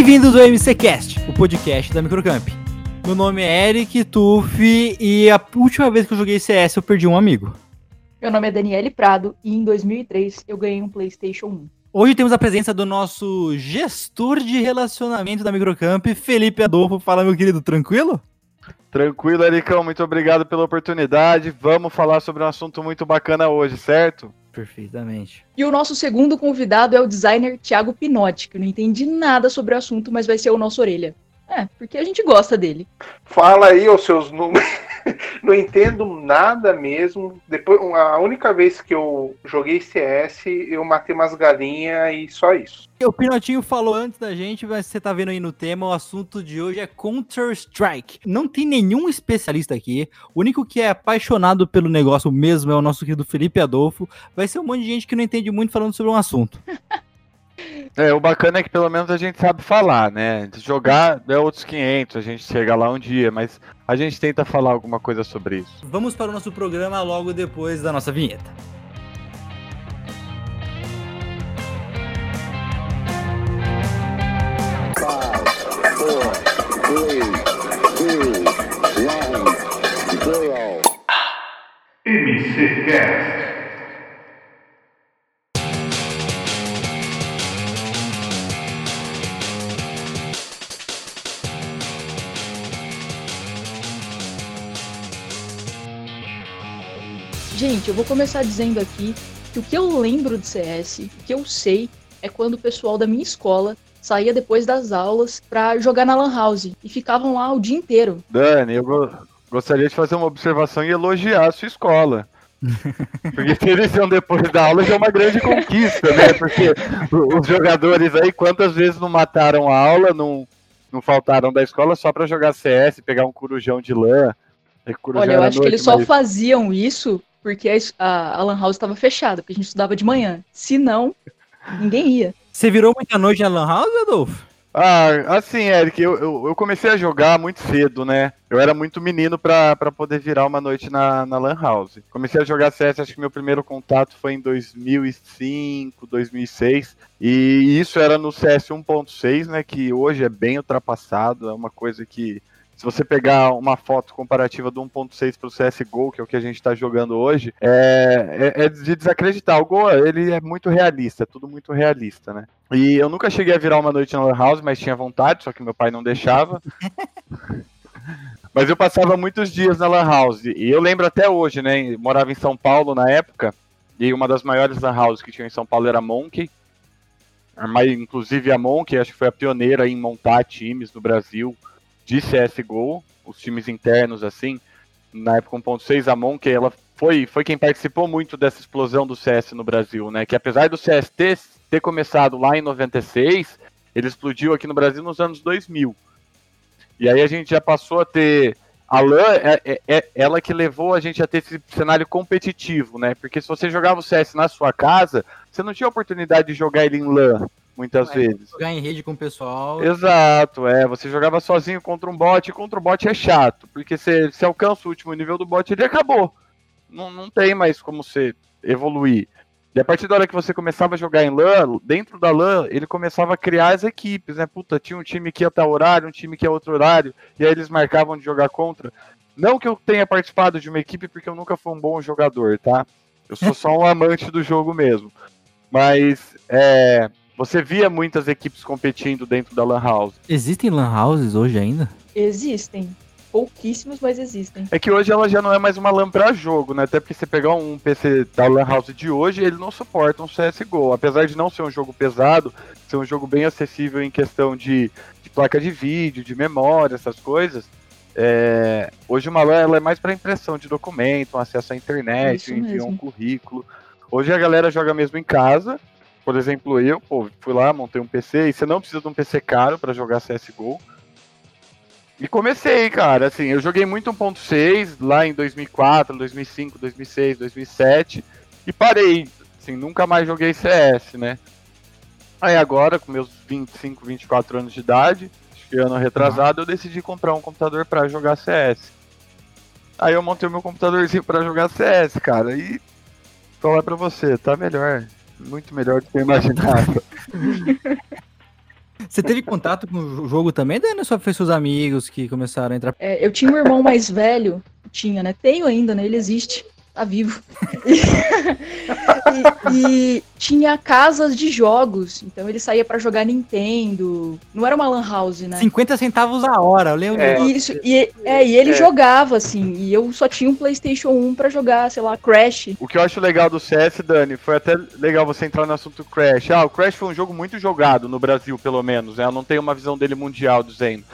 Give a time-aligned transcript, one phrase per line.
[0.00, 2.48] Bem-vindos ao MCCast, o podcast da Microcamp.
[3.04, 7.06] Meu nome é Eric Tufi e a última vez que eu joguei CS eu perdi
[7.06, 7.52] um amigo.
[8.18, 11.68] Meu nome é Daniele Prado e em 2003 eu ganhei um PlayStation 1.
[11.92, 16.98] Hoje temos a presença do nosso gestor de relacionamento da Microcamp, Felipe Adolfo.
[16.98, 18.18] Fala, meu querido, tranquilo?
[18.90, 21.54] Tranquilo, Ericão, muito obrigado pela oportunidade.
[21.60, 24.32] Vamos falar sobre um assunto muito bacana hoje, certo?
[24.52, 25.44] Perfeitamente.
[25.56, 29.74] E o nosso segundo convidado é o designer Thiago Pinotti, que não entende nada sobre
[29.74, 31.14] o assunto, mas vai ser o nosso orelha.
[31.48, 32.86] É, porque a gente gosta dele.
[33.24, 34.68] Fala aí os seus números.
[35.42, 37.40] não entendo nada mesmo.
[37.48, 42.88] Depois, a única vez que eu joguei CS, eu matei umas galinhas e só isso.
[43.02, 46.42] O Pinotinho falou antes da gente, mas você tá vendo aí no tema, o assunto
[46.42, 48.20] de hoje é Counter-Strike.
[48.26, 50.08] Não tem nenhum especialista aqui.
[50.34, 54.08] O único que é apaixonado pelo negócio mesmo é o nosso querido Felipe Adolfo.
[54.36, 56.60] Vai ser um monte de gente que não entende muito falando sobre um assunto.
[57.96, 60.48] É, o bacana é que pelo menos a gente sabe falar, né?
[60.56, 64.70] Jogar é outros 500, a gente chega lá um dia, mas a gente tenta falar
[64.70, 65.84] alguma coisa sobre isso.
[65.84, 68.50] Vamos para o nosso programa logo depois da nossa vinheta.
[74.96, 75.44] Five,
[75.98, 76.32] four,
[76.86, 77.20] three,
[77.96, 78.44] two,
[79.04, 79.44] one,
[80.24, 80.80] zero.
[82.06, 83.49] MCCast.
[97.70, 99.14] Gente, eu vou começar dizendo aqui
[99.52, 101.88] que o que eu lembro de CS, o que eu sei,
[102.20, 106.34] é quando o pessoal da minha escola saía depois das aulas pra jogar na Lan
[106.34, 108.24] House e ficavam lá o dia inteiro.
[108.28, 109.08] Dani, eu go-
[109.48, 112.28] gostaria de fazer uma observação e elogiar a sua escola.
[113.32, 116.32] Porque se eles iam depois da aula já é uma grande conquista, né?
[116.32, 116.74] Porque
[117.38, 120.44] os jogadores aí, quantas vezes não mataram a aula, não,
[120.92, 124.34] não faltaram da escola só pra jogar CS, pegar um corujão de lã.
[124.84, 128.36] É que Olha, eu acho que noite, eles só mas- faziam isso porque a, a,
[128.36, 130.44] a Lan House estava fechada, porque a gente estudava de manhã.
[130.52, 131.14] Se não,
[131.80, 132.34] ninguém ia.
[132.52, 134.50] Você virou muita noite na Lan House, Adolfo?
[134.72, 138.32] Ah, assim, Eric, eu, eu, eu comecei a jogar muito cedo, né?
[138.48, 141.98] Eu era muito menino pra, pra poder virar uma noite na, na Lan House.
[142.08, 146.96] Comecei a jogar CS, acho que meu primeiro contato foi em 2005, 2006.
[147.20, 149.64] E isso era no CS 1.6, né?
[149.64, 152.40] Que hoje é bem ultrapassado, é uma coisa que.
[152.80, 156.40] Se você pegar uma foto comparativa do 1.6 pro CSGO, que é o que a
[156.40, 159.60] gente está jogando hoje, é, é, é de desacreditar.
[159.60, 162.46] O Go, ele é muito realista, é tudo muito realista, né?
[162.72, 165.52] E eu nunca cheguei a virar uma noite na Lan House, mas tinha vontade, só
[165.52, 166.62] que meu pai não deixava.
[168.54, 170.46] mas eu passava muitos dias na Lan House.
[170.46, 171.94] E eu lembro até hoje, né?
[171.98, 173.54] Morava em São Paulo na época.
[173.98, 176.48] E uma das maiores Lan Houses que tinha em São Paulo era a Monkey.
[177.54, 181.54] A mai- Inclusive a Monkey, acho que foi a pioneira em montar times no Brasil
[182.10, 184.60] de CSGO, os times internos assim.
[185.12, 189.52] Na época 1.6, a Monkey, ela foi, foi quem participou muito dessa explosão do CS
[189.52, 190.26] no Brasil, né?
[190.26, 191.38] Que apesar do CS ter,
[191.70, 193.60] ter começado lá em 96,
[193.94, 195.94] ele explodiu aqui no Brasil nos anos 2000.
[196.98, 198.56] E aí a gente já passou a ter.
[198.88, 202.98] A LAN é, é- é ela que levou a gente a ter esse cenário competitivo,
[202.98, 203.14] né?
[203.14, 206.84] Porque se você jogava o CS na sua casa, você não tinha oportunidade de jogar
[206.84, 207.46] ele em LAN,
[207.80, 208.50] muitas É, vezes.
[208.50, 209.82] Jogar em rede com o pessoal.
[209.82, 210.86] Exato, é.
[210.86, 214.44] Você jogava sozinho contra um bot, e contra o bot é chato, porque você, você
[214.44, 216.34] alcança o último nível do bot ele acabou.
[216.88, 219.26] Não, não tem mais como você evoluir.
[219.74, 222.66] E a partir da hora que você começava a jogar em LAN, dentro da LAN,
[222.70, 224.44] ele começava a criar as equipes, né?
[224.44, 227.46] Puta, tinha um time que ia tal horário, um time que ia outro horário, e
[227.46, 228.92] aí eles marcavam de jogar contra.
[229.36, 232.58] Não que eu tenha participado de uma equipe, porque eu nunca fui um bom jogador,
[232.58, 232.84] tá?
[233.28, 235.10] Eu sou só um amante do jogo mesmo.
[235.70, 237.08] Mas, é,
[237.40, 240.14] você via muitas equipes competindo dentro da Lan House.
[240.28, 241.88] Existem Lan Houses hoje ainda?
[242.14, 242.94] Existem.
[243.32, 244.68] Pouquíssimos, mas existem.
[244.70, 246.82] É que hoje ela já não é mais uma LAN pra jogo, né?
[246.82, 250.26] Até porque você pegar um PC da Lan House de hoje, ele não suporta um
[250.26, 250.92] CSGO.
[250.92, 252.52] Apesar de não ser um jogo pesado,
[252.86, 254.90] ser um jogo bem acessível em questão de,
[255.22, 257.64] de placa de vídeo, de memória, essas coisas.
[258.14, 262.52] é, hoje uma LAN ela é mais para impressão de documento, um acesso à internet,
[262.52, 263.64] enviar um currículo.
[264.10, 265.80] Hoje a galera joga mesmo em casa.
[266.30, 269.12] Por exemplo, eu, pô, fui lá, montei um PC, e você não precisa de um
[269.12, 270.80] PC caro para jogar CSGO.
[272.20, 278.24] E comecei, cara, assim, eu joguei muito 1.6 lá em 2004, 2005, 2006, 2007
[278.64, 279.26] e parei,
[279.60, 281.36] assim, nunca mais joguei CS, né?
[282.40, 287.02] Aí agora, com meus 25, 24 anos de idade, acho que ano retrasado, eu decidi
[287.02, 288.92] comprar um computador pra jogar CS.
[289.98, 292.80] Aí eu montei o meu computadorzinho pra jogar CS, cara, e
[293.60, 295.08] falar pra você, tá melhor,
[295.46, 297.02] muito melhor do que eu imaginava.
[299.08, 301.04] Você teve contato com o jogo também, Dani?
[301.04, 302.94] Só fez seus amigos que começaram a entrar?
[302.98, 305.34] É, eu tinha um irmão mais velho, tinha, né?
[305.40, 306.04] Tenho ainda, né?
[306.04, 306.64] Ele existe,
[306.94, 307.40] tá vivo.
[309.72, 314.38] E, e tinha casas de jogos, então ele saía pra jogar Nintendo.
[314.52, 315.56] Não era uma lan house, né?
[315.58, 317.22] 50 centavos a hora, eu lembro.
[317.22, 317.38] É.
[317.40, 318.74] Isso, e, é, e ele É.
[318.74, 322.70] jogava, assim, e eu só tinha um PlayStation 1 pra jogar, sei lá, Crash.
[322.80, 326.04] O que eu acho legal do CS, Dani, foi até legal você entrar no assunto
[326.04, 326.50] Crash.
[326.50, 329.16] Ah, o Crash foi um jogo muito jogado no Brasil, pelo menos.
[329.18, 329.24] Né?
[329.24, 331.04] Eu não tenho uma visão dele mundial dizendo.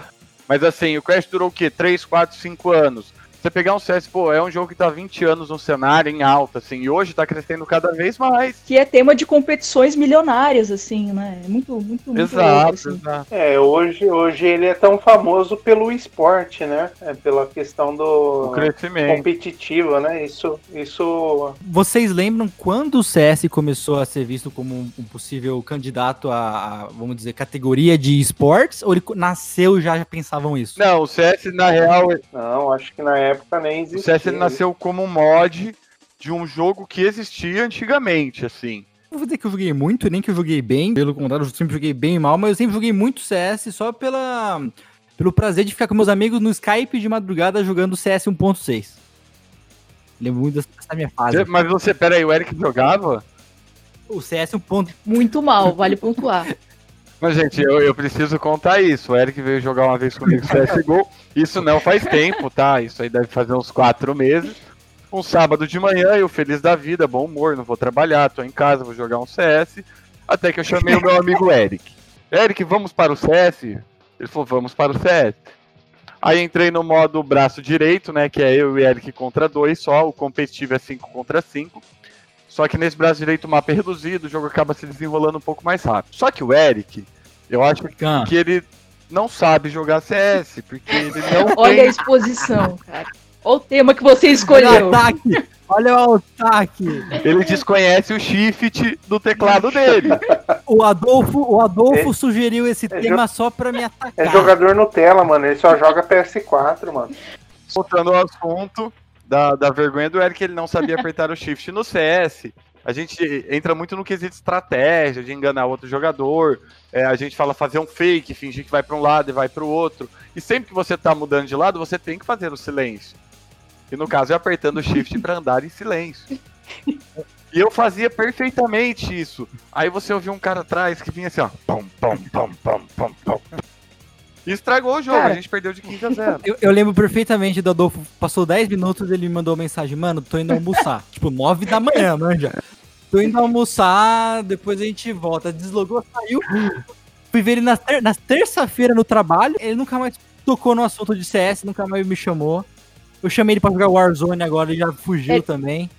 [0.49, 1.69] Mas assim, o Crash durou o quê?
[1.69, 3.13] 3, 4, 5 anos.
[3.43, 6.11] Você pegar um CS, pô, é um jogo que tá há 20 anos no cenário,
[6.11, 8.57] em alta, assim, e hoje tá crescendo cada vez mais.
[8.67, 11.41] Que é tema de competições milionárias, assim, né?
[11.45, 12.89] É muito, muito, muito Exato, assim.
[12.91, 13.27] exato.
[13.31, 16.91] É, hoje, hoje ele é tão famoso pelo esporte, né?
[17.01, 19.17] É pela questão O do crescimento.
[19.17, 20.25] competitivo, né?
[20.25, 26.31] Isso, isso Vocês lembram quando o CS começou a ser visto como um, possível candidato
[26.31, 28.83] a, a, vamos dizer, categoria de esportes?
[28.83, 30.79] Ou ele nasceu e já pensavam isso?
[30.79, 33.99] Não, o CS, na real, não, acho que na época nem o.
[33.99, 35.75] CS ele nasceu como um mod
[36.19, 38.85] de um jogo que existia antigamente, assim.
[39.11, 40.95] Não vou dizer que eu joguei muito, nem que eu joguei bem.
[40.95, 43.93] Pelo contrário, eu sempre joguei bem e mal, mas eu sempre joguei muito CS só
[43.93, 44.61] pela,
[45.17, 48.89] pelo prazer de ficar com meus amigos no Skype de madrugada jogando CS 1.6.
[50.21, 51.45] Lembro muito dessa minha fase.
[51.45, 53.23] Mas você, peraí, o Eric jogava?
[54.09, 54.91] O CS 1.6.
[55.05, 56.47] Muito mal, vale pontuar.
[57.21, 59.13] Mas, gente, eu, eu preciso contar isso.
[59.13, 61.09] O Eric veio jogar uma vez comigo CSGO.
[61.35, 62.83] Isso não faz tempo, tá?
[62.83, 64.57] Isso aí deve fazer uns quatro meses.
[65.13, 68.51] Um sábado de manhã, eu feliz da vida, bom humor, não vou trabalhar, tô em
[68.51, 69.83] casa, vou jogar um CS.
[70.29, 71.93] Até que eu chamei o meu amigo Eric.
[72.31, 73.63] Eric, vamos para o CS?
[73.63, 75.35] Ele falou, vamos para o CS.
[76.21, 78.29] Aí entrei no modo braço direito, né?
[78.29, 80.09] Que é eu e Eric contra dois só.
[80.09, 81.81] O competitivo é 5 contra 5.
[82.57, 85.41] Só que nesse braço direito o mapa é reduzido, o jogo acaba se desenrolando um
[85.43, 86.15] pouco mais rápido.
[86.17, 87.05] Só que o Eric,
[87.51, 88.65] eu acho Ah, que ele
[89.11, 91.87] não sabe jogar CS, porque ele não Olha a tem.
[91.91, 93.05] exposição, cara.
[93.45, 94.89] Olha o tema que você olha o escolheu.
[94.89, 95.49] ataque!
[95.69, 96.87] Olha o ataque!
[97.23, 100.09] Ele desconhece o shift do teclado dele.
[100.67, 104.13] O Adolfo, o Adolfo É- sugeriu esse é tema só pra me atacar.
[104.17, 105.45] é jogador Nutella, mano.
[105.45, 107.15] Ele só joga PS4, mano.
[107.75, 108.91] Voltando ao assunto
[109.27, 112.53] da, da vergonha do Eric, ele não sabia apertar o shift no CS.
[112.85, 116.61] A gente entra muito no quesito estratégia, de enganar outro jogador.
[116.93, 119.49] É, a gente fala fazer um fake, fingir que vai para um lado e vai
[119.49, 120.09] para o outro.
[120.37, 123.17] E sempre que você tá mudando de lado, você tem que fazer o silêncio.
[123.91, 126.39] E no caso é apertando o shift para andar em silêncio.
[126.87, 129.49] E eu fazia perfeitamente isso.
[129.73, 131.49] Aí você ouvia um cara atrás que vinha assim, ó.
[131.67, 133.41] Pum, pum, pum, pum, pum, pum.
[134.47, 135.33] E estragou o jogo, Cara.
[135.33, 136.41] a gente perdeu de 15 a 0.
[136.45, 138.01] Eu, eu lembro perfeitamente do Adolfo.
[138.21, 141.03] Passou 10 minutos ele me mandou uma mensagem, mano, tô indo almoçar.
[141.11, 142.53] tipo, 9 da manhã, manja.
[143.11, 145.53] Tô indo almoçar, depois a gente volta.
[145.53, 146.41] Deslogou, saiu.
[147.33, 149.57] Fui ver ele na, ter na terça-feira no trabalho.
[149.59, 150.15] Ele nunca mais
[150.45, 152.65] tocou no assunto de CS, nunca mais me chamou.
[153.23, 155.41] Eu chamei ele pra jogar Warzone agora, ele já fugiu É.
[155.43, 155.91] também.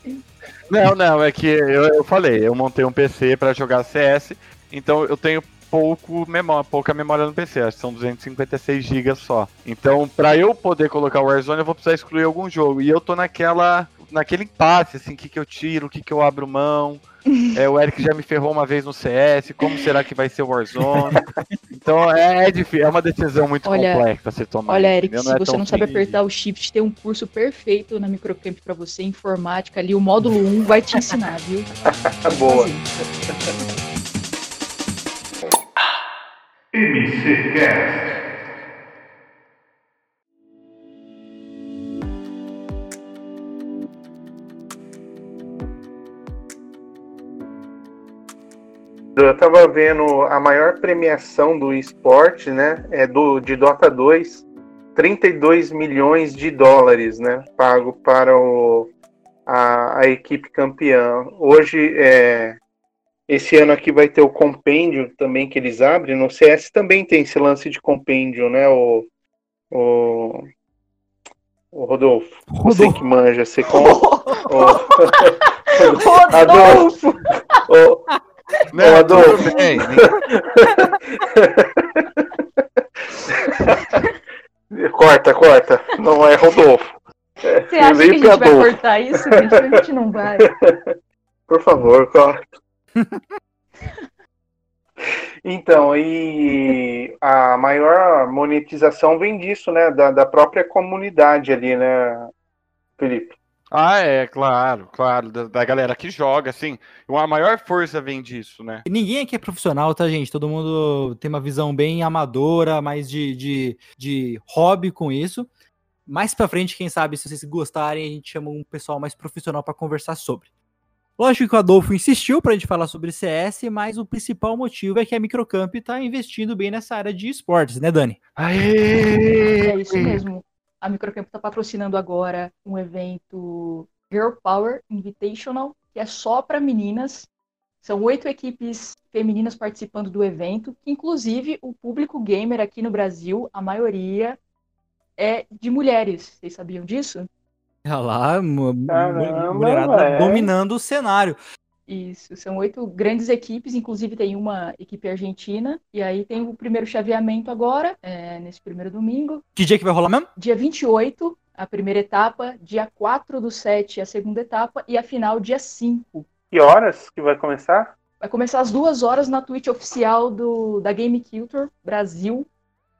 [0.70, 4.34] Não, não, é que eu, eu falei, eu montei um PC pra jogar CS,
[4.72, 9.48] então eu tenho pouco memória, pouca memória no PC, acho que são 256 GB só.
[9.66, 12.82] Então, pra eu poder colocar o Warzone, eu vou precisar excluir algum jogo.
[12.82, 16.14] E eu tô naquela naquele impasse, assim, o que, que eu tiro, o que, que
[16.14, 17.00] eu abro mão.
[17.58, 20.44] É, o Eric já me ferrou uma vez no CS, como será que vai ser
[20.44, 21.18] o Warzone?
[21.70, 24.74] Então é, é difícil, é uma decisão muito Olha- complexa a ser tomada.
[24.78, 25.32] Olha, Eric, entendeu?
[25.32, 28.74] se é você não sabe apertar o shift, tem um curso perfeito na Microcamp pra
[28.74, 31.66] você, informática ali, o módulo 1 vai te ensinar, viu?
[32.24, 33.87] Tá
[49.18, 49.28] boa.
[49.28, 52.86] Eu tava vendo a maior premiação do esporte, né?
[52.92, 54.46] É do de Dota 2,
[54.96, 57.44] 32 milhões de dólares, né?
[57.58, 58.90] Pago para o,
[59.46, 61.26] a, a equipe campeã.
[61.40, 62.58] Hoje, é,
[63.28, 66.16] esse ano aqui vai ter o compêndio também que eles abrem.
[66.16, 68.68] No CS também tem esse lance de compêndio, né?
[68.70, 69.06] O,
[69.70, 70.44] o,
[71.72, 72.30] o Rodolfo,
[72.64, 72.94] você Rodolfo.
[72.94, 73.90] que manja, você com, o,
[76.32, 77.10] Rodolfo!
[77.70, 78.06] o,
[78.74, 79.44] Não, Adolfo.
[79.44, 79.78] tudo bem,
[84.92, 85.82] Corta, corta.
[86.00, 86.98] Não é Rodolfo.
[87.36, 89.56] Você acha que a gente vai cortar isso, gente?
[89.56, 90.38] A gente não vai.
[91.48, 92.46] Por favor, corta.
[95.44, 99.92] Então, e a maior monetização vem disso, né?
[99.92, 102.30] Da, da própria comunidade ali, né,
[103.00, 103.36] Felipe?
[103.70, 105.32] Ah, é, claro, claro.
[105.32, 106.78] Da, da galera que joga, assim.
[107.08, 108.82] A maior força vem disso, né?
[108.88, 110.32] Ninguém aqui é profissional, tá, gente?
[110.32, 115.48] Todo mundo tem uma visão bem amadora, mais de, de, de hobby com isso.
[116.06, 119.62] Mais pra frente, quem sabe, se vocês gostarem, a gente chama um pessoal mais profissional
[119.62, 120.50] pra conversar sobre.
[121.20, 125.06] Lógico que o Adolfo insistiu pra gente falar sobre CS, mas o principal motivo é
[125.06, 128.22] que a Microcamp tá investindo bem nessa área de esportes, né, Dani?
[128.36, 129.72] Aê!
[129.72, 130.46] É isso mesmo.
[130.80, 137.28] A Microcamp está patrocinando agora um evento Girl Power Invitational, que é só para meninas.
[137.82, 143.50] São oito equipes femininas participando do evento, que inclusive o público gamer aqui no Brasil,
[143.52, 144.38] a maioria
[145.18, 146.38] é de mulheres.
[146.40, 147.28] Vocês sabiam disso?
[147.88, 151.36] Olha lá, Caramba, mulherada dominando o cenário.
[151.88, 156.86] Isso, são oito grandes equipes, inclusive tem uma equipe argentina, e aí tem o primeiro
[156.86, 159.42] chaveamento agora, é, nesse primeiro domingo.
[159.56, 160.28] Que dia que vai rolar mesmo?
[160.36, 165.40] Dia 28, a primeira etapa, dia 4 do 7, a segunda etapa, e a final
[165.40, 166.26] dia 5.
[166.52, 167.98] Que horas que vai começar?
[168.20, 172.46] Vai começar às duas horas na Twitch oficial do, da Game Culture Brasil.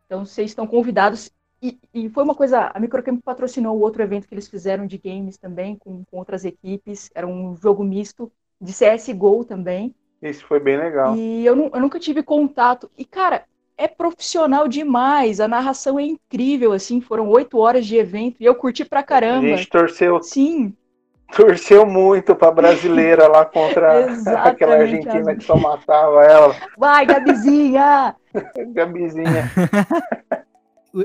[0.06, 1.30] Então vocês estão convidados.
[1.68, 4.98] E, e foi uma coisa, a Microcamp patrocinou o outro evento que eles fizeram de
[4.98, 7.10] games também, com, com outras equipes.
[7.14, 8.32] Era um jogo misto
[8.62, 9.94] de CSGO também.
[10.22, 11.16] Isso foi bem legal.
[11.16, 12.90] E eu, eu nunca tive contato.
[12.98, 13.44] E, cara,
[13.78, 15.40] é profissional demais.
[15.40, 17.02] A narração é incrível, assim.
[17.02, 19.58] Foram oito horas de evento e eu curti pra A caramba.
[19.58, 20.74] gente torceu, Sim,
[21.36, 24.08] torceu muito pra brasileira lá contra
[24.44, 28.16] aquela argentina que só matava ela, vai, Gabizinha!
[28.74, 29.52] Gabizinha.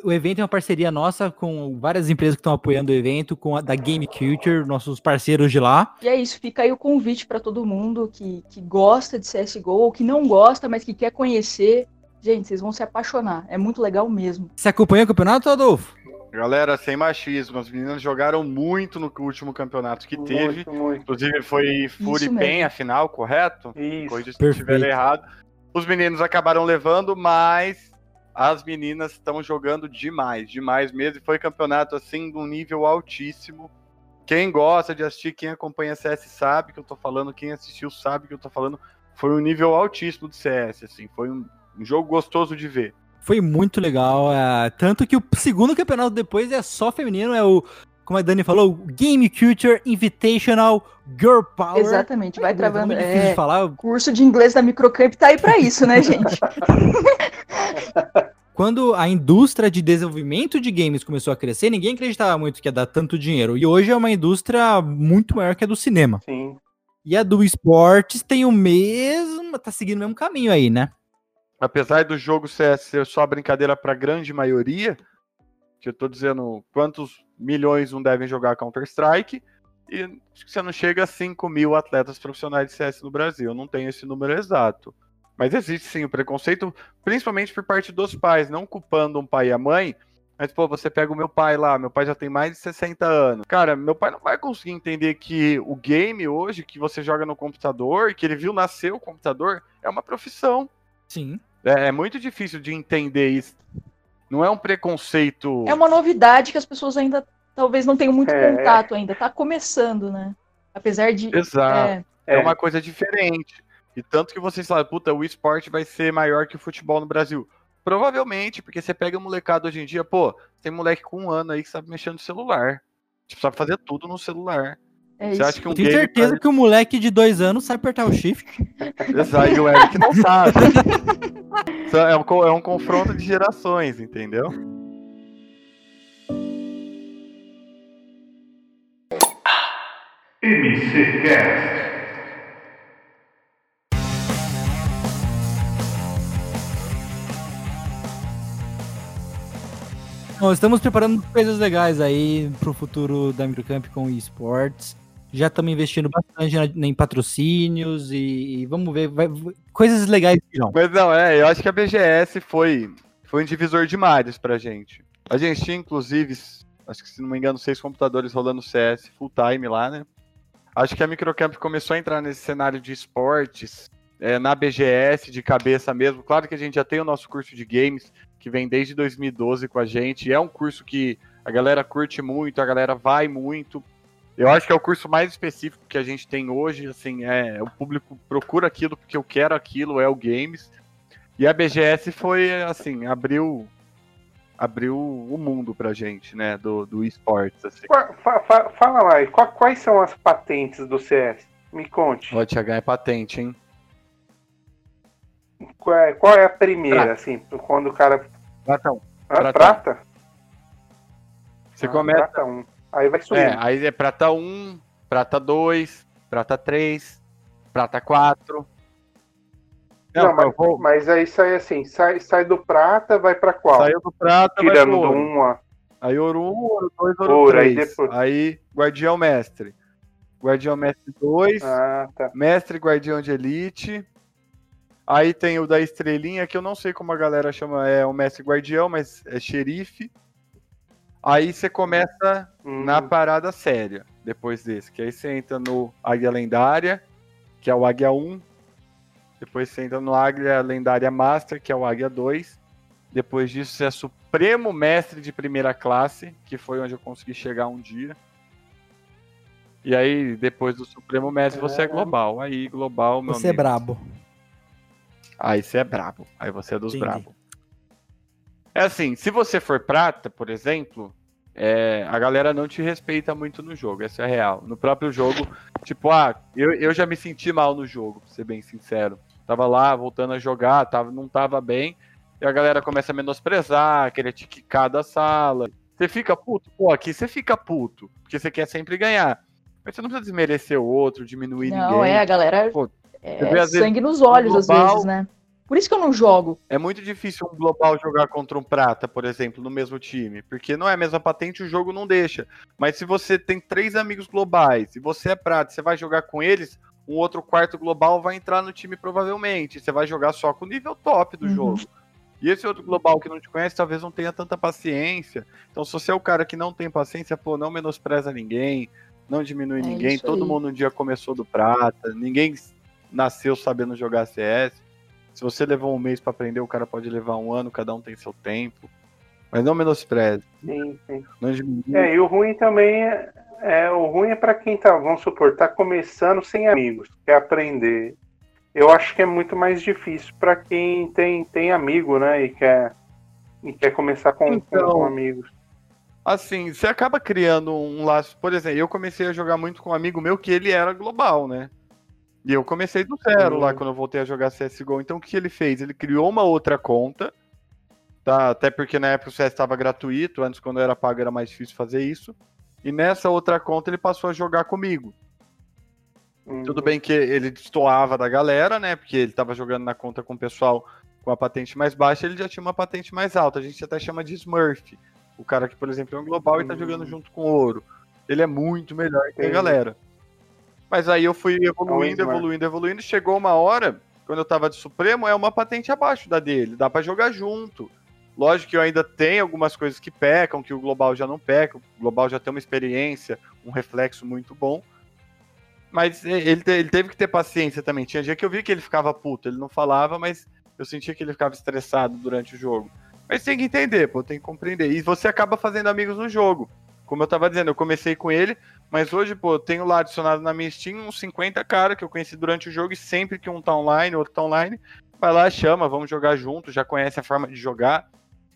[0.05, 3.57] O, evento é uma parceria nossa com várias empresas que estão apoiando o evento, com
[3.57, 5.95] a da Game Culture, nossos parceiros de lá.
[6.01, 9.71] E é isso, fica aí o convite pra todo mundo que, que gosta de CSGO
[9.71, 11.87] ou que não gosta, mas que quer conhecer.
[12.21, 13.45] Gente, vocês vão se apaixonar.
[13.49, 14.51] É muito legal mesmo.
[14.55, 15.95] Você acompanha o campeonato, Adolfo?
[16.33, 20.65] Galera, sem machismo, as meninas jogaram muito no último campeonato que teve.
[20.65, 21.03] Muito, muito.
[21.03, 22.39] Inclusive foi Furi mesmo.
[22.39, 23.75] Pen a final, correto?
[23.77, 24.09] Isso.
[24.09, 25.29] Corrija se estiver errado.
[25.75, 27.92] Os meninos acabaram levando, mas
[28.35, 31.19] as meninas estão jogando demais, demais mesmo.
[31.19, 33.71] E foi campeonato assim de um nível altíssimo.
[34.25, 38.29] Quem gosta de assistir, quem acompanha CS sabe que eu tô falando, quem assistiu sabe
[38.29, 38.79] que eu tô falando.
[39.15, 41.45] Foi um nível altíssimo de CS, assim, foi um,
[41.79, 42.95] um jogo gostoso de ver.
[43.21, 44.33] Foi muito legal.
[44.33, 47.63] é, tanto que o segundo campeonato depois é só feminino, é o,
[48.05, 50.85] como a Dani falou, o Game Culture Invitational
[51.21, 51.79] Girl Power.
[51.79, 52.95] Exatamente, vai Ai, travando.
[52.95, 53.69] difícil É, de falar.
[53.77, 56.39] curso de inglês da Microcamp tá aí pra isso, né, gente?
[58.63, 62.73] Quando a indústria de desenvolvimento de games começou a crescer, ninguém acreditava muito que ia
[62.73, 63.59] dar tanto dinheiro.
[63.59, 66.21] E hoje é uma indústria muito maior que a do cinema.
[66.25, 66.57] Sim.
[67.05, 70.93] E a do esportes tem o mesmo, tá seguindo o mesmo caminho aí, né?
[71.59, 74.97] apesar do jogo CS ser só brincadeira para a grande maioria,
[75.81, 79.43] que eu tô dizendo quantos milhões não devem jogar Counter-Strike,
[79.91, 80.03] e
[80.33, 83.51] acho que você não chega a 5 mil atletas profissionais de CS no Brasil.
[83.51, 84.95] Eu não tenho esse número exato.
[85.37, 86.75] Mas existe sim o preconceito,
[87.05, 89.95] principalmente por parte dos pais, não culpando um pai e a mãe.
[90.39, 93.07] Mas, pô, você pega o meu pai lá, meu pai já tem mais de 60
[93.07, 93.45] anos.
[93.47, 97.37] Cara, meu pai não vai conseguir entender que o game hoje, que você joga no
[97.37, 100.69] computador, que ele viu nascer o computador, é uma profissão.
[101.09, 101.39] Sim.
[101.65, 103.55] É, é muito difícil de entender isso.
[104.29, 105.65] Não é um preconceito.
[105.69, 107.25] É uma novidade que as pessoas ainda
[107.55, 108.57] talvez não tenham muito É.
[108.57, 109.15] contato ainda.
[109.15, 110.35] Tá começando, né?
[110.75, 111.31] Apesar de.
[111.37, 111.89] Exato.
[111.91, 112.35] É, É.
[112.37, 112.39] É.
[112.39, 113.63] uma coisa diferente.
[113.97, 117.07] E tanto que vocês falam, puta, o esporte vai ser maior que o futebol no
[117.07, 117.49] Brasil.
[117.85, 121.63] Provavelmente, porque você pega molecada hoje em dia, pô, tem moleque com um ano aí
[121.63, 122.81] que sabe mexer no celular.
[123.27, 124.79] Tipo, sabe fazer tudo no celular.
[125.19, 125.45] é Você isso.
[125.45, 128.13] acha que um Eu tenho certeza que o moleque de dois anos sabe apertar o
[128.13, 128.47] shift.
[129.17, 130.53] Exato, e o Eric não sabe.
[131.93, 134.51] É, um, é um confronto de gerações, entendeu?
[150.43, 154.97] Bom, estamos preparando coisas legais aí pro futuro da Microcamp com esportes.
[155.33, 159.29] Já estamos investindo bastante na- em patrocínios e, e vamos ver, vai-
[159.73, 160.73] coisas legais virão.
[160.75, 164.59] Mas não, é, eu acho que a BGS foi, foi um divisor de mares pra
[164.59, 165.05] gente.
[165.31, 166.37] A gente tinha, inclusive,
[166.89, 170.05] acho que se não me engano, seis computadores rolando CS full time lá, né?
[170.75, 175.41] Acho que a Microcamp começou a entrar nesse cenário de esportes é, na BGS, de
[175.41, 176.21] cabeça mesmo.
[176.25, 179.69] Claro que a gente já tem o nosso curso de games, que vem desde 2012
[179.69, 180.33] com a gente.
[180.33, 183.83] É um curso que a galera curte muito, a galera vai muito.
[184.37, 187.63] Eu acho que é o curso mais específico que a gente tem hoje, assim, é,
[187.63, 190.71] o público procura aquilo porque eu quero aquilo, é o games.
[191.39, 193.67] E a BGS foi, assim, abriu
[194.59, 196.57] abriu o mundo pra gente, né?
[196.59, 197.87] Do, do esportes, assim.
[198.79, 201.47] Fala lá, e qua- quais são as patentes do CS?
[201.73, 202.35] Me conte.
[202.37, 203.57] O TH é patente, hein?
[205.79, 207.13] Qual é, qual é a primeira, Prata.
[207.13, 208.25] assim, quando o cara.
[208.65, 209.01] Pratão.
[209.29, 209.53] Ah, Prata.
[209.53, 209.99] prata?
[211.75, 212.19] Você Ah, começa.
[212.19, 212.65] Prata 1.
[212.93, 213.43] Aí vai subindo.
[213.45, 214.79] É, aí é prata 1,
[215.09, 217.21] prata 2, prata 3,
[217.73, 218.67] prata 4.
[220.15, 223.79] Não, Não, mas, vou- mas aí sai assim, sai, sai do prata, vai pra qual?
[223.79, 225.19] saiu do prata, vai Tirando pro do ouro.
[225.19, 225.57] 1 ó.
[226.03, 227.89] Aí ouro 1, ouro 2, ouro Ouro, aí 3.
[227.89, 229.75] depois- Aí guardião mestre.
[230.43, 232.31] Guardião mestre 2, Ah, tá.
[232.35, 234.07] mestre guardião de elite.
[235.07, 238.13] Aí tem o da estrelinha, que eu não sei como a galera chama, é o
[238.13, 240.11] mestre guardião, mas é xerife.
[241.23, 244.91] Aí você começa Hum, na parada séria, depois desse.
[244.91, 247.03] Que aí você entra no Águia Lendária,
[247.61, 248.41] que é o Águia 1.
[249.41, 252.59] Depois você entra no Águia Lendária Master, que é o Águia 2.
[253.13, 257.67] Depois disso você é Supremo Mestre de Primeira Classe, que foi onde eu consegui chegar
[257.69, 258.17] um dia.
[259.85, 262.41] E aí, depois do Supremo Mestre, você é global.
[262.41, 263.63] Aí, global, meu Você é amigo.
[263.63, 264.01] brabo.
[265.45, 266.25] Aí você é brabo.
[266.39, 267.05] Aí você é dos Entendi.
[267.11, 267.35] brabos.
[268.73, 271.13] É assim, se você for prata, por exemplo,
[271.53, 274.63] é, a galera não te respeita muito no jogo, essa é a real.
[274.65, 275.47] No próprio jogo,
[275.85, 279.19] tipo, ah, eu, eu já me senti mal no jogo, pra ser bem sincero.
[279.45, 281.97] Tava lá, voltando a jogar, tava, não tava bem,
[282.41, 285.69] e a galera começa a menosprezar, querer te quicar da sala.
[285.99, 286.71] Você fica puto?
[286.79, 289.43] Pô, aqui você fica puto, porque você quer sempre ganhar.
[289.85, 292.13] Mas você não precisa desmerecer o outro, diminuir Não, ninguém.
[292.13, 292.71] é, a galera.
[292.71, 292.89] Pô,
[293.23, 295.27] é às sangue nos olhos, às global- vezes, né?
[295.67, 296.59] Por isso que eu não jogo.
[296.69, 300.77] É muito difícil um global jogar contra um prata, por exemplo, no mesmo time, porque
[300.77, 302.47] não é a mesma patente, o jogo não deixa.
[302.77, 306.43] Mas se você tem três amigos globais e você é prata, você vai jogar com
[306.43, 309.81] eles, um outro quarto global vai entrar no time provavelmente.
[309.81, 311.55] Você vai jogar só com o nível top do Uhum.
[311.55, 311.81] jogo.
[312.43, 315.47] E esse outro global que não te conhece talvez não tenha tanta paciência.
[315.71, 318.91] Então, se você é o cara que não tem paciência, pô, não menospreza ninguém,
[319.27, 320.19] não diminui É ninguém.
[320.19, 322.55] Todo mundo um dia começou do prata, ninguém
[323.13, 324.73] nasceu sabendo jogar CS.
[325.35, 328.01] Se você levou um mês pra aprender, o cara pode levar um ano, cada um
[328.01, 328.89] tem seu tempo.
[329.51, 331.25] Mas não menospreze, sim, sim.
[331.41, 331.85] não diminui.
[331.95, 335.57] É, e o ruim também é, é o ruim é para quem tá, vamos supor,
[335.57, 338.15] tá começando sem amigos, quer aprender.
[338.75, 342.95] Eu acho que é muito mais difícil para quem tem, tem amigo, né, e quer
[343.63, 345.51] e quer começar com, com- Então, com amigos.
[346.25, 348.37] Assim, você acaba criando um laço.
[348.39, 351.47] Por exemplo, eu comecei a jogar muito com um amigo meu que ele era global,
[351.47, 351.69] né?
[352.45, 353.61] E eu comecei do zero Hum.
[353.61, 355.01] lá quando eu voltei a jogar CSGO.
[355.01, 355.81] Então o que ele fez?
[355.81, 357.33] Ele criou uma outra conta.
[358.25, 358.51] Tá?
[358.51, 361.75] Até porque na época o CS estava gratuito, antes quando era pago era mais difícil
[361.77, 362.35] fazer isso.
[362.85, 365.13] E nessa outra conta ele passou a jogar comigo.
[366.47, 368.97] Hum, Tudo bem que ele destoava da galera, né?
[368.97, 370.87] Porque ele tava jogando na conta com o pessoal
[371.23, 373.61] com a patente mais baixa, ele já tinha uma patente mais alta.
[373.61, 374.99] A gente até chama de Smurf.
[375.39, 376.79] O cara que, por exemplo, é um global e tá Hum.
[376.79, 377.85] jogando junto com o ouro.
[378.29, 379.97] Ele é muito melhor que a galera.
[380.93, 382.37] Mas aí eu fui evoluindo, Smurf.
[382.37, 383.01] evoluindo, evoluindo.
[383.01, 386.77] Chegou uma hora, quando eu tava de Supremo, é uma patente abaixo da dele.
[386.77, 387.91] Dá pra jogar junto.
[388.37, 391.79] Lógico que eu ainda tenho algumas coisas que pecam, que o global já não peca.
[391.79, 394.83] O global já tem uma experiência, um reflexo muito bom.
[395.91, 398.05] Mas ele, ele teve que ter paciência também.
[398.05, 400.47] Tinha dia que eu vi que ele ficava puto, ele não falava, mas
[400.79, 402.91] eu sentia que ele ficava estressado durante o jogo.
[403.27, 404.93] Mas tem que entender, pô, tem que compreender.
[404.93, 406.69] E você acaba fazendo amigos no jogo.
[407.07, 408.57] Como eu tava dizendo, eu comecei com ele,
[408.93, 412.11] mas hoje, pô, eu tenho lá adicionado na minha Steam uns 50 caras que eu
[412.11, 414.79] conheci durante o jogo e sempre que um tá online, outro tá online,
[415.19, 418.11] vai lá, chama, vamos jogar junto, já conhece a forma de jogar.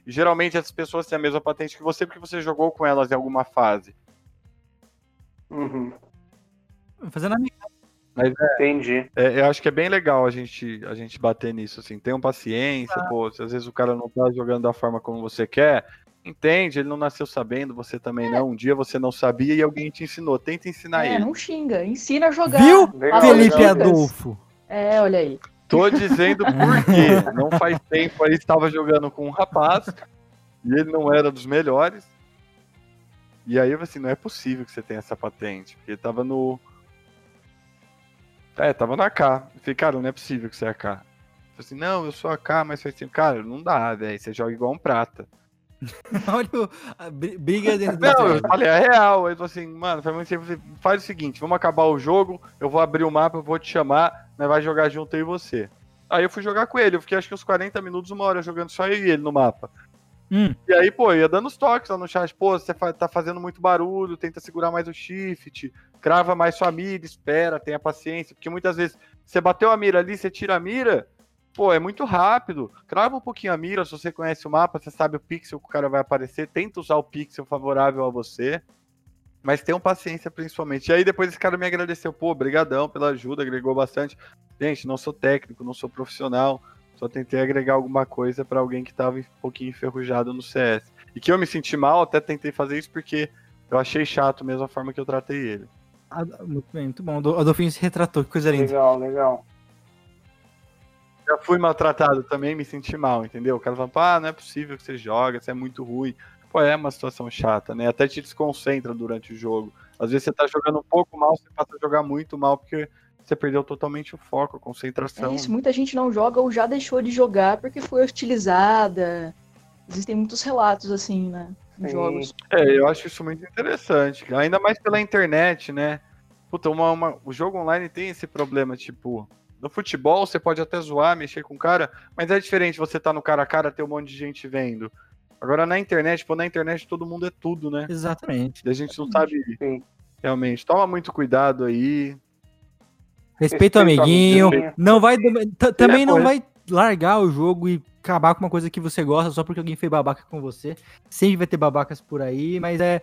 [0.07, 3.11] E, geralmente essas pessoas têm a mesma patente que você porque você jogou com elas
[3.11, 3.97] em alguma fase.
[5.49, 5.91] Uhum,
[7.11, 8.35] Fazendo amizade.
[8.57, 9.11] entendi.
[9.17, 11.99] É, eu acho que é bem legal a gente, a gente bater nisso, assim.
[11.99, 13.31] Tenham paciência, pô.
[13.31, 15.87] Se às vezes o cara não tá jogando da forma como você quer,
[16.29, 18.51] entende, ele não nasceu sabendo, você também não.
[18.51, 20.39] Um dia você não sabia e alguém te ensinou.
[20.39, 21.25] Tenta ensinar É, ele.
[21.25, 22.59] não xinga, ensina a jogar.
[22.61, 23.65] Viu, Legal, Felipe.
[23.65, 24.39] Adolfo?
[24.69, 25.39] É, olha aí.
[25.69, 27.33] Tô dizendo por quê.
[27.35, 29.87] Não faz tempo aí estava jogando com um rapaz
[30.65, 32.05] e ele não era dos melhores.
[33.47, 35.77] E aí eu falei assim, não é possível que você tenha essa patente.
[35.77, 36.59] Porque tava no.
[38.57, 39.21] É, tava no AK.
[39.21, 40.85] Eu falei, cara, não é possível que você é AK.
[40.85, 41.05] Eu falei
[41.61, 43.13] assim, não, eu sou AK, mas faz tempo.
[43.13, 44.19] Cara, não dá, velho.
[44.19, 45.29] Você joga igual um prata.
[46.33, 49.27] Olha o- a bri- briga dentro do Não, eu falei, é real.
[49.27, 52.41] Aí eu falei assim, mano, faz muito falei, Faz o seguinte, vamos acabar o jogo,
[52.59, 55.25] eu vou abrir o mapa, eu vou te chamar, nós vai jogar junto eu e
[55.25, 55.69] você.
[56.09, 58.43] Aí eu fui jogar com ele, eu fiquei acho que uns 40 minutos, uma hora
[58.43, 59.71] jogando só eu e ele no mapa.
[60.31, 60.55] Hum.
[60.67, 63.61] E aí, pô, ia dando os toques lá no chat, pô, você tá fazendo muito
[63.61, 68.77] barulho, tenta segurar mais o shift, crava mais sua mira, espera, tenha paciência, porque muitas
[68.77, 71.07] vezes você bateu a mira ali, você tira a mira,
[71.57, 72.71] pô, é muito rápido.
[72.87, 75.65] Crava um pouquinho a mira, se você conhece o mapa, você sabe o pixel que
[75.65, 78.61] o cara vai aparecer, tenta usar o pixel favorável a você.
[79.43, 80.89] Mas tenham paciência, principalmente.
[80.89, 84.19] E aí depois esse cara me agradeceu, pô, brigadão pela ajuda, agregou bastante.
[84.61, 86.61] Gente, não sou técnico, não sou profissional,
[86.97, 90.93] só tentei agregar alguma coisa pra alguém que tava um pouquinho enferrujado no CS.
[91.15, 93.31] E que eu me senti mal, até tentei fazer isso porque
[93.71, 95.69] eu achei chato mesmo a forma que eu tratei ele.
[96.11, 97.21] Ah, Muito bem, muito bom.
[97.23, 98.67] O Adolfinho se retratou, que coisa linda.
[98.67, 99.45] Legal, legal.
[101.27, 103.57] Já fui maltratado também, me senti mal, entendeu?
[103.57, 106.15] O cara fala, ah, não é possível que você joga, você é muito ruim.
[106.51, 107.89] Pô, é uma situação chata, né?
[107.89, 109.73] Até te desconcentra durante o jogo.
[109.99, 112.89] Às vezes você tá jogando um pouco mal, você passa a jogar muito mal, porque
[113.25, 115.35] você perdeu totalmente o foco, a É concentração.
[115.35, 119.35] isso, muita gente não joga ou já deixou de jogar porque foi hostilizada.
[119.89, 121.49] Existem muitos relatos assim, né?
[121.81, 122.33] Em jogos.
[122.51, 126.01] É, eu acho isso muito interessante, ainda mais pela internet, né?
[126.51, 129.29] Puta, uma, uma- o jogo online tem esse problema, tipo,
[129.67, 133.13] no futebol você pode até zoar, mexer com o cara, mas é diferente você tá
[133.13, 134.91] no cara a cara ter um monte de gente vendo.
[135.41, 137.87] Agora na internet, pô, na internet todo mundo é tudo, né?
[137.91, 138.63] Exatamente.
[138.65, 139.83] E a gente não sabe Sim.
[140.23, 140.65] realmente.
[140.65, 142.17] Toma muito cuidado aí.
[143.39, 144.47] Respeita o Respeita o amiguinho.
[144.49, 144.73] amiguinho.
[144.79, 145.17] Não vai.
[145.19, 149.31] t- Também não vai largar o jogo e acabar com uma coisa que você gosta
[149.31, 150.75] só porque alguém foi babaca com você.
[151.11, 153.03] Sempre vai ter babacas por aí, mas é.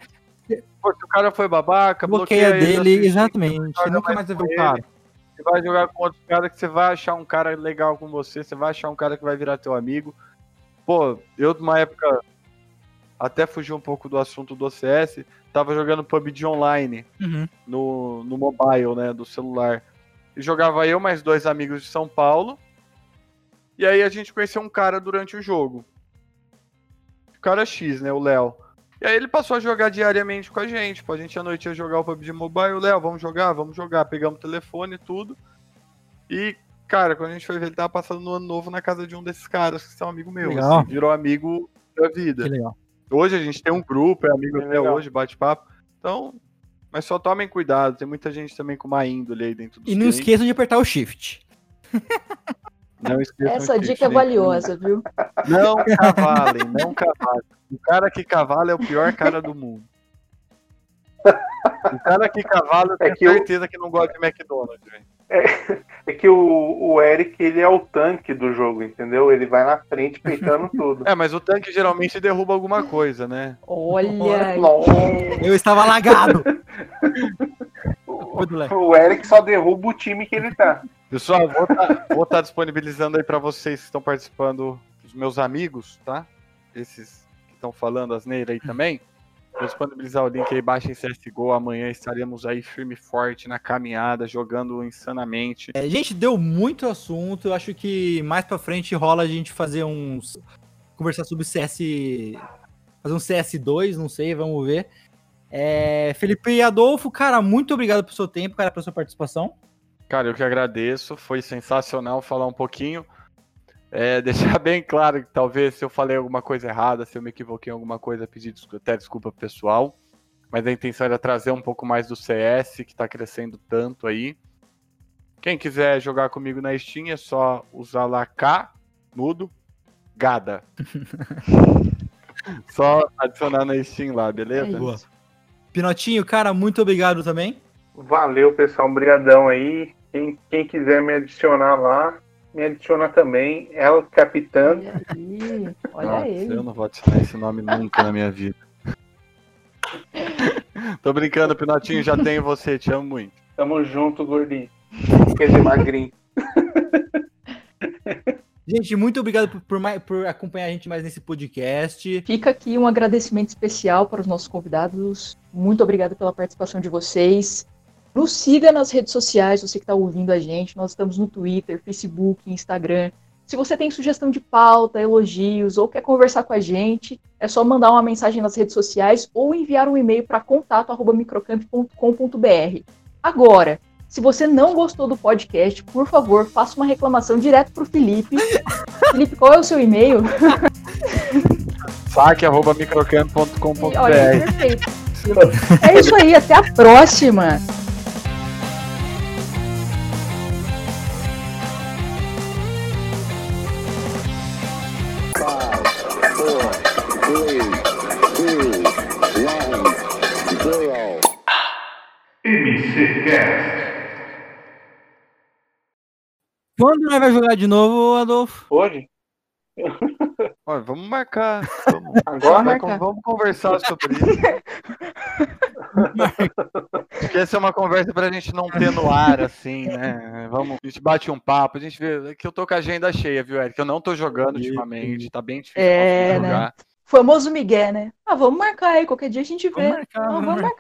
[0.82, 3.73] Pô, se o cara foi babaca, Bloqueia bloqueia dele, exatamente.
[3.78, 4.56] Você nunca mais mais vai ver o ele.
[4.56, 4.84] cara.
[5.36, 8.43] Você vai jogar com outros caras que você vai achar um cara legal com você,
[8.43, 10.13] você vai achar um cara que vai virar teu amigo.
[10.86, 12.19] Pô, eu numa época,
[13.19, 17.48] até fugi um pouco do assunto do CS, tava jogando PUBG online Uhum.
[17.65, 19.84] no, no mobile, né, do celular.
[20.36, 22.60] E jogava eu mais dois amigos de São Paulo.
[23.78, 25.84] E aí a gente conheceu um cara durante o jogo.
[27.36, 28.56] O cara X, né, o Léo.
[29.04, 31.04] E aí ele passou a jogar diariamente com a gente.
[31.04, 32.80] Pô, a gente à noite ia jogar o PUBG Mobile.
[32.80, 33.52] Léo, vamos jogar?
[33.52, 34.06] Vamos jogar.
[34.06, 35.38] Pegamos o telefone e tudo.
[36.30, 36.56] E,
[36.88, 39.13] cara, quando a gente foi ver, ele tava passando no ano novo na casa de
[39.13, 40.48] um desses caras que são amigo meu.
[40.48, 40.80] Legal.
[40.80, 42.44] assim, virou amigo da vida.
[42.44, 42.78] Que legal.
[43.12, 45.70] Hoje a gente tem um grupo, é amigo até hoje, bate-papo.
[46.00, 46.34] Então,
[46.89, 49.96] mas só tomem cuidado, tem muita gente também com má índole aí dentro do E
[49.96, 51.46] não esqueçam de apertar o shift.
[53.08, 55.04] Não esqueçam Essa dica é valiosa, viu?
[55.48, 57.42] Não cavalem, não cavalem.
[57.72, 59.84] O cara que cavala é o pior cara do mundo.
[61.26, 64.80] O cara que cavala, eu tenho É que eu- certeza que não gosta de McDonald's,
[64.89, 65.04] velho.
[66.06, 69.32] É que o, o Eric, ele é o tanque do jogo, entendeu?
[69.32, 71.08] Ele vai na frente peitando tudo.
[71.08, 73.58] É, mas o tanque geralmente derruba alguma coisa, né?
[73.66, 74.56] Olha,
[75.42, 76.44] Eu estava lagado.
[78.73, 80.84] O Eric só derruba o time que ele tá.
[81.10, 81.47] Pessoal,
[82.10, 86.25] vou estar disponibilizando aí pra vocês que estão participando, os meus amigos, tá?
[86.73, 88.99] Esses que estão falando asneira aí também.
[89.53, 91.51] Vou disponibilizar o link aí, baixem CSGO.
[91.51, 95.71] Amanhã estaremos aí firme e forte na caminhada, jogando insanamente.
[95.75, 97.49] É, gente, deu muito assunto.
[97.49, 100.38] Eu acho que mais pra frente rola a gente fazer uns.
[100.95, 101.77] Conversar sobre CS.
[103.03, 104.88] Fazer um CS2, não sei, vamos ver.
[105.56, 109.54] É, Felipe e Adolfo, cara, muito obrigado pelo seu tempo, cara, pela sua participação.
[110.10, 113.06] Cara, eu que agradeço, foi sensacional falar um pouquinho.
[113.92, 117.30] É, deixar bem claro que talvez se eu falei alguma coisa errada, se eu me
[117.30, 119.96] equivoquei em alguma coisa, pedir desculpa, até desculpa pessoal.
[120.52, 124.36] Mas a intenção era trazer um pouco mais do CS, que tá crescendo tanto aí.
[125.39, 128.74] Quem quiser jogar comigo na Steam é só usar lá K,
[129.16, 129.52] mudo,
[130.18, 130.63] Gada.
[132.74, 134.76] só adicionar na Steam lá, beleza?
[134.78, 135.12] É Boa.
[135.73, 137.57] Pinotinho, cara, muito obrigado também.
[137.95, 138.88] Valeu, pessoal.
[138.88, 139.91] Obrigadão aí.
[140.12, 142.19] Quem, quem quiser me adicionar lá,
[142.53, 143.67] me adiciona também.
[143.73, 144.77] El Capitã.
[144.77, 146.53] olha aí, olha Nossa, ele.
[146.53, 148.55] eu não vou adicionar esse nome nunca na minha vida.
[151.01, 153.33] Tô brincando, Pinotinho, já tenho você, te amo muito.
[153.55, 154.69] Tamo junto, gordinho.
[155.36, 156.12] Quer dizer, magrinho.
[158.65, 162.21] Gente, muito obrigado por, por mais- por acompanhar a gente mais nesse podcast.
[162.26, 165.38] Fica aqui um agradecimento especial para os nossos convidados.
[165.54, 167.67] Muito obrigado pela participação de vocês.
[168.15, 170.78] Nos siga nas redes sociais, você que está ouvindo a gente.
[170.78, 173.12] Nós estamos no Twitter, Facebook, Instagram.
[173.45, 177.63] Se você tem sugestão de pauta, elogios ou quer conversar com a gente, é só
[177.63, 182.82] mandar uma mensagem nas redes sociais ou enviar um e-mail para contato@microcamp.com.br.
[183.21, 183.80] Agora,
[184.13, 188.38] se você não gostou do podcast, por favor, faça uma reclamação direto para o Felipe.
[189.10, 190.21] Felipe, qual é o seu e-mail?
[192.13, 193.97] Saque arroba microcamp.com.br.
[193.97, 194.88] Olha, perfeito.
[195.82, 197.60] É isso aí, até a próxima.
[216.84, 218.65] Quando nós vai jogar de novo, Adolfo?
[218.69, 219.08] Hoje?
[220.67, 221.65] Olha, vamos marcar.
[221.89, 222.78] Vamos, Agora?
[222.78, 224.26] vai- vamos conversar sobre isso.
[227.10, 230.50] Acho que essa é uma conversa pra gente não ter no ar, assim, né?
[230.52, 232.78] Vamos, a gente bate um papo, a gente vê é que eu tô com a
[232.78, 233.80] agenda cheia, viu, Eric?
[233.80, 236.50] Eu não tô jogando ultimamente, tá bem difícil É, né?
[236.50, 236.74] jogar.
[237.06, 238.12] Famoso Miguel, né?
[238.26, 239.74] Ah, vamos marcar aí, qualquer dia a gente vê.
[239.76, 240.76] Vamos marcar, Não, vamos marcar.